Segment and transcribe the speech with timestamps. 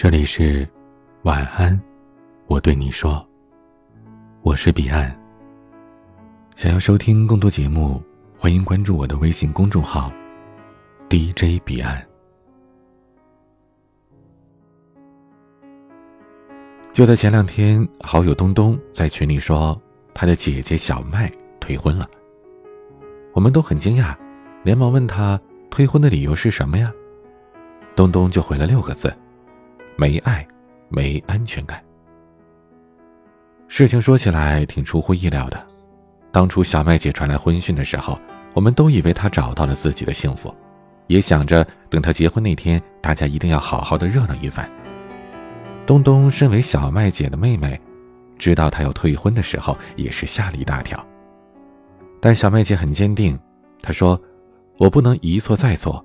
[0.00, 0.64] 这里是
[1.22, 1.76] 晚安，
[2.46, 3.28] 我对你说，
[4.42, 5.12] 我是彼岸。
[6.54, 8.00] 想要收听更多节目，
[8.36, 10.12] 欢迎关注我的微信公众号
[11.10, 12.00] DJ 彼岸。
[16.92, 19.76] 就在前两天，好友东东在群里说，
[20.14, 21.28] 他的姐姐小麦
[21.58, 22.08] 退婚了。
[23.32, 24.16] 我们都很惊讶，
[24.62, 25.40] 连忙问他
[25.70, 26.88] 退婚的理由是什么呀？
[27.96, 29.12] 东东就回了六个字：
[30.00, 30.46] 没爱，
[30.88, 31.82] 没安全感。
[33.66, 35.60] 事情说起来挺出乎意料的，
[36.30, 38.16] 当初小麦姐传来婚讯的时候，
[38.54, 40.54] 我们都以为她找到了自己的幸福，
[41.08, 44.70] 也想着等她结婚那天，大家一定要好好的热闹一番。
[45.84, 47.78] 东东身为小麦姐的妹妹，
[48.38, 51.04] 知道她要退婚的时候，也是吓了一大跳。
[52.20, 53.36] 但小麦姐很坚定，
[53.82, 54.20] 她说
[54.78, 56.04] ：“我不能一错再错，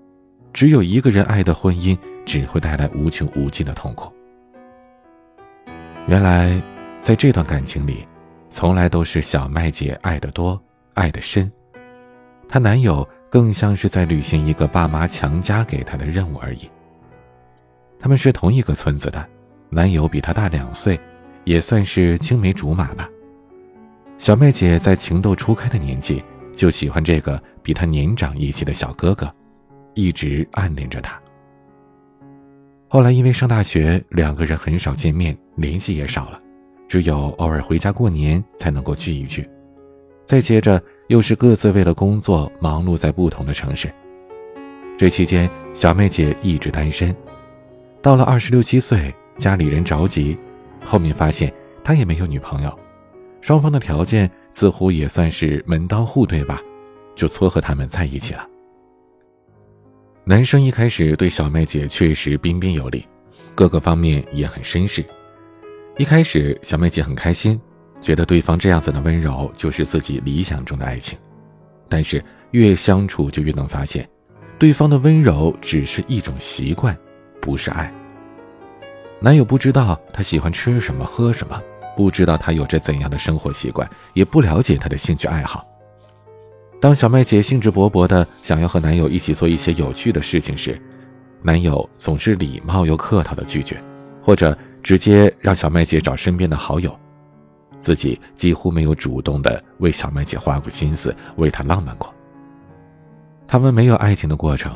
[0.52, 4.12] 只有一个人爱的婚姻只会带来无穷无尽的痛苦。”
[6.08, 6.62] 原来，
[7.02, 8.08] 在这段感情里，
[8.50, 10.62] 从来都是小麦姐爱的多，
[10.94, 11.50] 爱的深，
[12.48, 16.70] 她男友更像是在履行一个爸妈强加给她的任务而已。
[18.00, 19.26] 他们是同一个村子的，
[19.70, 21.00] 男友比她大两岁，
[21.46, 23.10] 也算是青梅竹马吧。
[24.18, 26.22] 小麦姐在情窦初开的年纪
[26.54, 29.34] 就喜欢这个比她年长一些的小哥哥，
[29.94, 31.18] 一直暗恋着他。
[32.94, 36.40] 后来因为上大学，两个人很少见面，联系也少了，
[36.88, 39.50] 只有偶尔回家过年才能够聚一聚。
[40.28, 43.92] 再接着又是各自为了工作忙碌在不同的城市。
[44.96, 47.16] 这期间，小妹姐一直单身，
[48.00, 50.38] 到了二十六七岁，家里人着急，
[50.86, 51.52] 后面发现
[51.84, 52.80] 她也没有女朋友。
[53.42, 56.62] 双方的条件似乎也算是门当户对吧，
[57.16, 58.48] 就撮合他们在一起了。
[60.26, 63.06] 男生一开始对小麦姐确实彬彬有礼，
[63.54, 65.04] 各个方面也很绅士。
[65.98, 67.60] 一开始小麦姐很开心，
[68.00, 71.20] 觉得对方这样子的温柔就是自己理想中的爱情。
[71.90, 74.10] 但是越相处就越能发现，
[74.58, 76.98] 对方的温柔只是一种习惯，
[77.42, 77.94] 不是爱。
[79.20, 81.62] 男友不知道她喜欢吃什么喝什么。
[81.96, 85.64] 不知道他有着怎样的生活习惯，也不了解他的兴趣爱好。
[86.84, 90.78] 当小麦姐兴致勃勃的想要和男友一起做一些有趣的事情时，
[91.42, 93.82] 男友总是礼貌又客套的拒绝，
[94.22, 96.94] 或者直接让小麦姐找身边的好友，
[97.78, 102.14] 自己几乎没有主动的为小麦姐花过心思，为她浪漫过。
[103.48, 104.76] 他们没有爱情的过程，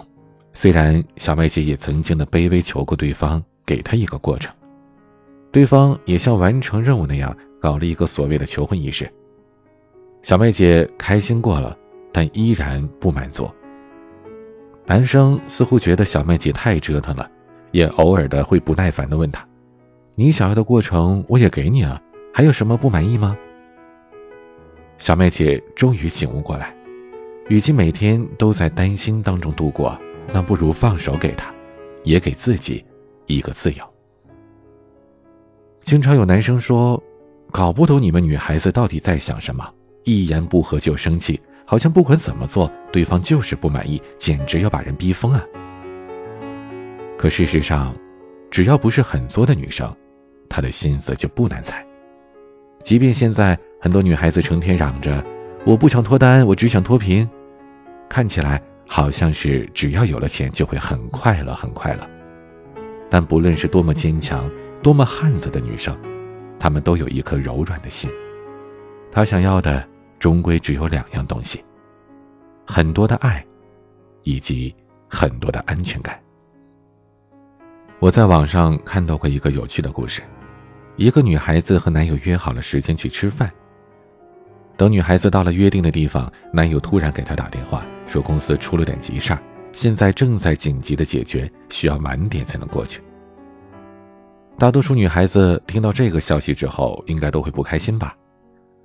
[0.54, 4.50] 虽然小麦姐也曾经的卑微求过对方给她一个过程。
[5.52, 9.12] 对方也像完成任务那样搞了一个所谓的求婚仪式。
[10.22, 11.78] 小麦姐开心过了，
[12.18, 13.48] 但依然不满足。
[14.88, 17.30] 男生似乎觉得小麦姐太折腾了，
[17.70, 19.48] 也偶尔的会不耐烦的问她
[20.18, 22.02] ：“你想要的过程我也给你了，
[22.34, 23.38] 还有什么不满意吗？”
[24.98, 26.76] 小麦姐终于醒悟过来，
[27.50, 29.96] 与其每天都在担心当中度过，
[30.34, 31.54] 那不如放手给他，
[32.04, 32.84] 也给自己
[33.28, 33.94] 一个自由。
[35.82, 37.00] 经常有男生说，
[37.52, 39.72] 搞不懂你们女孩子到底在想什么，
[40.04, 41.40] 一言不合就生气，
[41.70, 45.44] 好像不管怎么做，对方就是不满意，简直要把人逼疯啊。
[47.18, 47.94] 可事实上，
[48.50, 49.94] 只要不是很作的女生，
[50.48, 51.86] 她的心思就不难猜。
[52.84, 55.22] 即便现在很多女孩子成天嚷着
[55.68, 57.30] “我不想脱单，我只想脱贫”，
[58.08, 62.10] 看起来好像是只要有了钱就会很快乐，很快乐。
[63.10, 64.50] 但不论是多么坚强。
[64.84, 65.98] 多么汉子的女生，
[66.60, 68.10] 她们都有一颗柔软的心。
[69.12, 69.86] 她想要的
[70.20, 71.64] 终归只有两样东西：
[72.66, 73.46] 很多的爱，
[74.24, 74.76] 以及
[75.10, 76.20] 很多的安全感。
[78.00, 80.22] 我在网上看到过一个有趣的故事：
[80.96, 83.52] 一个女孩子和男友约好了时间去吃饭。
[84.76, 89.42] 等女孩子到了约定的地方，男友突然给她打电话，说公司出了点急事儿，
[89.74, 93.02] 现在正在紧急的解决，需要晚点才能过去。
[94.60, 98.16] 大多数女孩子听到这个消息之后，应该都会不开心吧？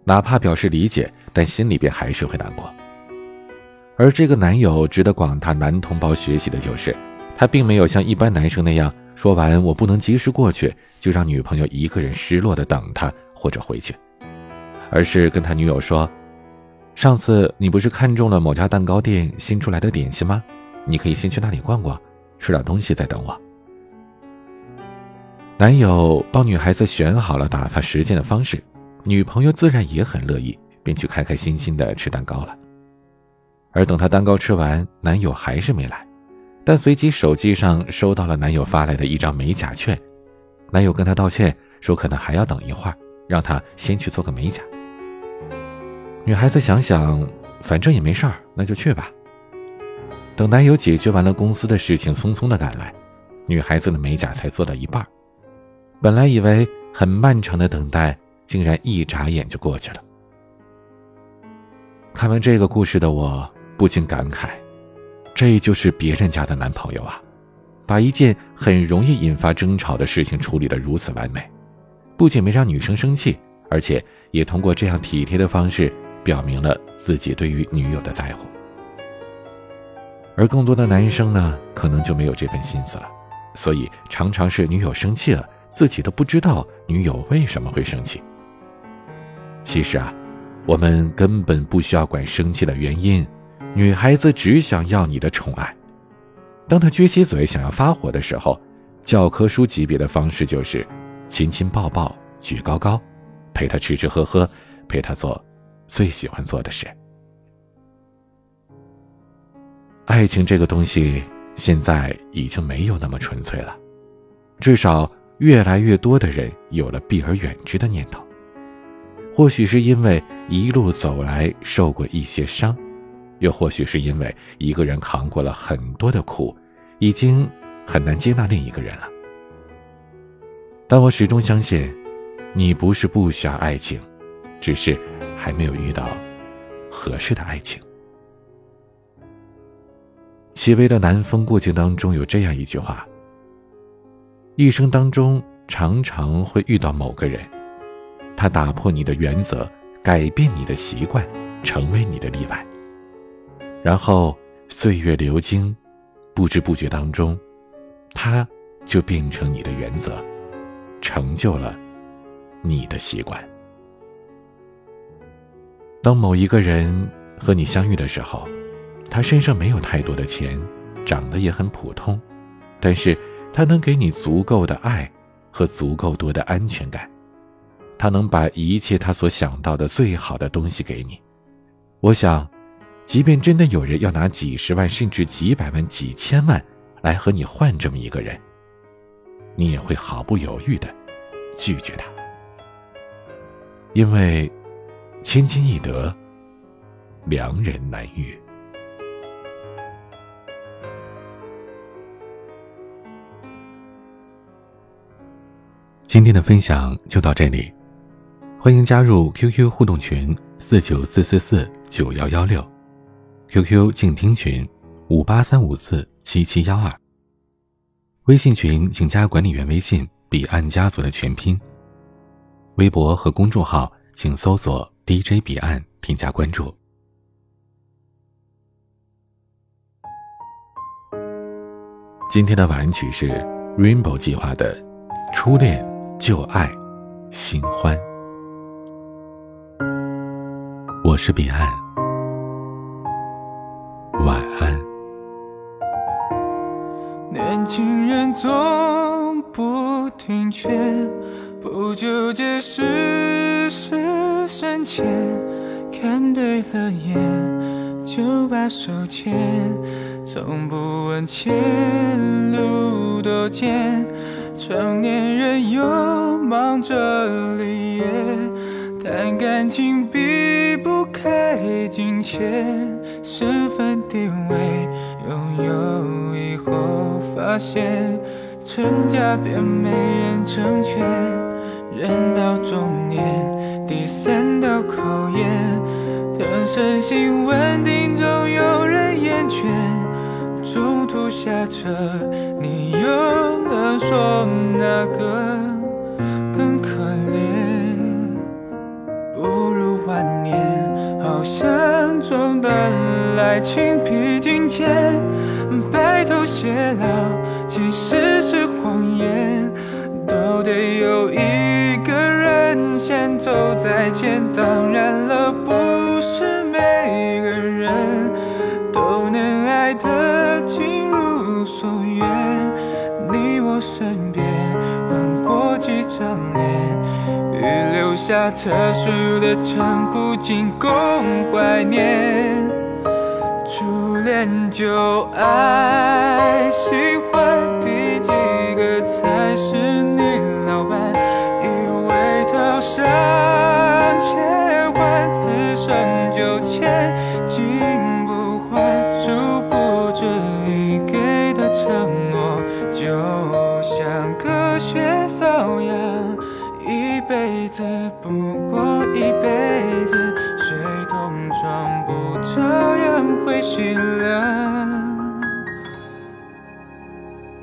[0.05, 2.73] 哪怕表示理解，但心里边还是会难过。
[3.97, 6.95] 而这个男友值得广大男同胞学习的就是，
[7.37, 13.95] 他并没有像一般男生那样说完我不能及时过去，就让女朋友一个人失落的等他或者回去，
[14.91, 16.11] 而是跟他女友说
[16.97, 20.43] ：“上次你不是看中了某家蛋糕店新出来的点心吗？
[20.85, 22.01] 你可以先去那里逛逛，
[22.41, 23.39] 吃点东西再等我。”
[25.59, 28.61] 男友帮女孩子选好了打发时间的方式，
[29.05, 32.57] 女朋友自然也很乐意，便去开开心心的吃蛋糕了。
[33.73, 36.07] 而等她蛋糕吃完，男友还是没来，
[36.65, 39.99] 但随即手机上收到了男友发来的一张美甲券，
[40.71, 42.97] 男友跟她道歉，说可能还要等一会儿，
[43.29, 44.63] 让她先去做个美甲。
[46.25, 47.29] 女孩子想想，
[47.61, 49.11] 反正也没事儿，那就去吧。
[50.37, 52.95] 等男友解决完了公司的事情，匆匆的赶来，
[53.47, 55.05] 女孩子的美甲才做到一半。
[56.01, 58.17] 本来以为很漫长的等待，
[58.53, 59.97] 竟然一眨眼就过去了。
[62.13, 64.51] 看完这个故事的我，不禁感慨：
[65.35, 67.19] 这就是别人家的男朋友啊，
[67.87, 71.43] 把一件很容易引发争吵的事情处理得如此完美，
[72.15, 73.39] 不仅没让女生生气，
[73.71, 75.91] 而且也通过这样体贴的方式，
[76.23, 78.45] 表明了自己对于女友的在乎。
[80.37, 83.09] 而更多的男生呢，可能就没有这份心思了，
[83.55, 88.23] 所以常常是女友生气了，自己都不知道女友为什么会生气。
[89.63, 90.15] 其实啊。
[90.65, 93.27] 我们根本不需要管生气的原因，
[93.75, 95.77] 女孩子只想要你的宠爱。
[96.69, 98.57] 当她撅起嘴想要发火的时候，
[99.05, 100.87] 教科书级别的方式就是
[101.27, 103.01] 亲亲抱抱举高高，
[103.53, 104.49] 陪她吃吃喝喝，
[104.87, 105.45] 陪她做
[105.89, 106.87] 最喜欢做的事。
[110.05, 111.25] 爱情这个东西
[111.57, 113.77] 现在已经没有那么纯粹了，
[114.61, 118.25] 至少越来越多的人有了避而远之的念头。
[119.35, 122.77] 或许是因为一路走来受过一些伤，
[123.39, 126.55] 又或许是因为一个人扛过了很多的苦，
[126.99, 127.49] 已经
[127.87, 129.09] 很难接纳另一个人了。
[130.87, 131.91] 但我始终相信，
[132.53, 133.99] 你不是不需要爱情，
[134.61, 134.99] 只是
[135.39, 136.07] 还没有遇到
[136.91, 137.83] 合适的爱情。
[140.53, 143.09] 细微的南风过境当中有这样一句话：
[144.57, 147.41] 一生当中常常会遇到某个人。
[148.43, 149.71] 他打破你的原则，
[150.03, 151.25] 改变你的习惯，
[151.63, 152.67] 成为你的例外。
[153.85, 154.37] 然后
[154.69, 155.77] 岁月流经，
[156.35, 157.39] 不知不觉当中，
[158.15, 158.45] 他
[158.85, 160.17] 就变成你的原则，
[161.01, 161.79] 成就了
[162.63, 163.41] 你的习惯。
[166.03, 167.09] 当某一个人
[167.39, 168.49] 和你相遇的时候，
[169.09, 170.61] 他身上没有太多的钱，
[171.07, 172.21] 长得也很普通，
[172.81, 173.17] 但是
[173.53, 175.09] 他能给你足够的爱
[175.53, 177.09] 和足够多的安全感。
[177.99, 181.21] 他能把一切他所想到的最好的东西给你，
[182.01, 182.49] 我想，
[183.07, 186.61] 即便真的有人要拿几十万甚至几百万、几千万
[187.01, 188.37] 来和你换这么一个人，
[189.55, 190.93] 你也会毫不犹豫的
[191.57, 192.07] 拒绝他，
[193.93, 194.51] 因为
[195.23, 196.13] 千金易得，
[197.27, 198.37] 良人难遇。
[206.05, 207.73] 今天的分享就到这里。
[208.63, 212.65] 欢迎加入 QQ 互动群四九四四四九幺幺六
[213.49, 214.65] ，QQ 静听群
[215.09, 216.97] 五八三五四七七幺二。
[218.27, 221.61] 微信群请加管理员微信“彼岸家族”的全拼。
[222.77, 226.73] 微博和公众号请搜索 “DJ 彼岸”添加关注。
[232.31, 233.29] 今天的晚安曲是
[233.77, 234.81] Rainbow 计划的
[235.35, 235.85] 《初恋
[236.17, 236.73] 旧爱
[237.29, 237.99] 新欢》。
[241.13, 241.69] 我是彼岸，
[244.25, 244.81] 晚安。
[247.31, 251.07] 年轻人总不听劝，
[251.61, 253.95] 不纠结世事
[254.49, 255.05] 深浅，
[255.93, 257.21] 看对了眼
[258.07, 259.35] 就把手牵，
[260.25, 260.77] 从不
[261.09, 261.53] 问前
[262.53, 264.07] 路多艰，
[264.55, 268.05] 成年人又忙着立业，
[269.15, 270.73] 但感情避。
[270.83, 272.67] 不开金钱，
[273.23, 274.89] 身份地位
[275.29, 278.19] 拥有以后，发现
[278.65, 280.99] 成家便没人成全。
[281.95, 283.23] 人到中年，
[283.87, 285.47] 第三道考验，
[286.39, 289.67] 等身心稳定，总有人厌倦。
[290.63, 291.91] 中途下车，
[292.61, 295.59] 你又能说哪个
[301.43, 304.89] 好像中断了爱情披荆剑，
[305.91, 306.69] 白头偕
[307.01, 307.05] 老
[307.67, 309.69] 其实是谎言，
[310.25, 314.41] 都得有一个人先走在前。
[314.55, 317.93] 当然了，不是每个人
[318.93, 322.25] 都能爱得尽如所愿，
[323.33, 324.47] 你我身边
[325.11, 326.52] 换过几张。
[328.25, 329.11] 下特殊
[329.41, 330.89] 的称呼，仅供
[331.51, 332.71] 怀念。
[333.67, 336.95] 初恋、旧爱、喜
[337.33, 338.29] 欢，第几
[338.77, 339.75] 个才是
[340.05, 340.23] 你
[340.69, 341.01] 老伴，
[341.65, 341.67] 以
[342.07, 342.13] 为
[342.47, 343.05] 套上
[344.21, 347.13] 千换，此生就千
[357.63, 357.85] 辈子
[358.21, 358.29] 不
[358.73, 360.77] 过一辈子，水
[361.09, 364.43] 桶装不照样会心凉。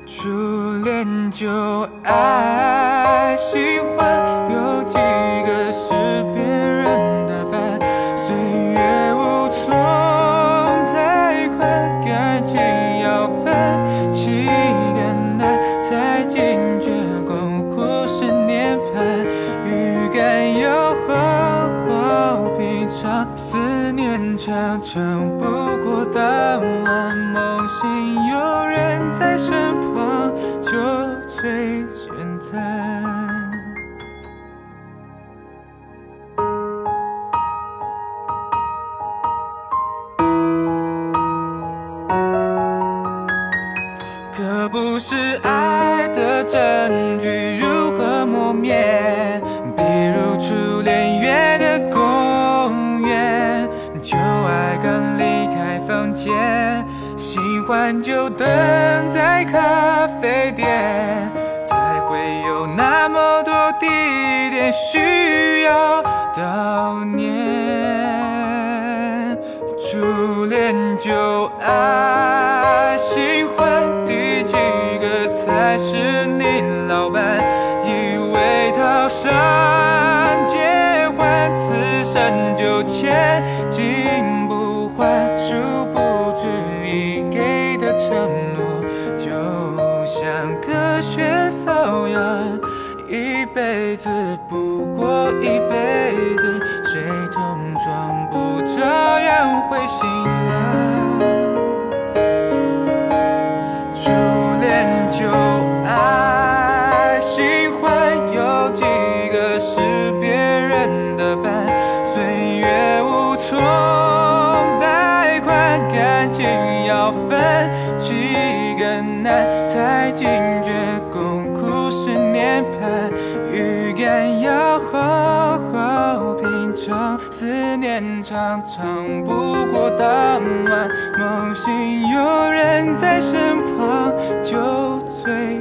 [0.06, 5.92] 初恋就爱喜欢，有几个是
[6.32, 7.78] 别人的伴？
[8.16, 8.34] 岁
[8.72, 8.80] 月
[9.12, 9.70] 无从
[10.94, 11.66] 太快，
[12.02, 12.56] 感情
[13.00, 14.46] 要分清，
[24.92, 25.44] 撑不
[25.84, 29.52] 过当晚，梦醒有人在身
[29.94, 30.72] 旁，就
[31.28, 32.10] 最简
[32.52, 33.52] 单。
[44.32, 47.49] 可不是爱的证据
[56.20, 56.86] 开房间，
[57.16, 58.46] 新欢就等
[59.10, 61.32] 在咖啡店，
[61.64, 63.86] 才会有那么多地
[64.50, 66.02] 点需要
[66.34, 67.30] 悼念。
[69.78, 71.99] 初恋就爱
[95.40, 99.98] 一辈子，水桶装不照样会心
[100.46, 100.50] 凉。
[103.94, 104.10] 初
[104.60, 105.26] 恋旧
[105.86, 108.82] 爱喜欢，有几
[109.32, 109.78] 个是
[110.20, 111.52] 别人的伴？
[112.04, 113.58] 岁月无从
[114.80, 116.44] 贷款，感情
[116.86, 120.26] 要分，几个难，才惊
[120.62, 120.72] 觉
[121.12, 123.12] 共苦十年盼，
[123.52, 124.79] 预感要，
[127.40, 127.46] 思
[127.78, 129.30] 念常常不
[129.72, 131.72] 过当晚，梦醒
[132.10, 135.59] 有人在身旁，就最。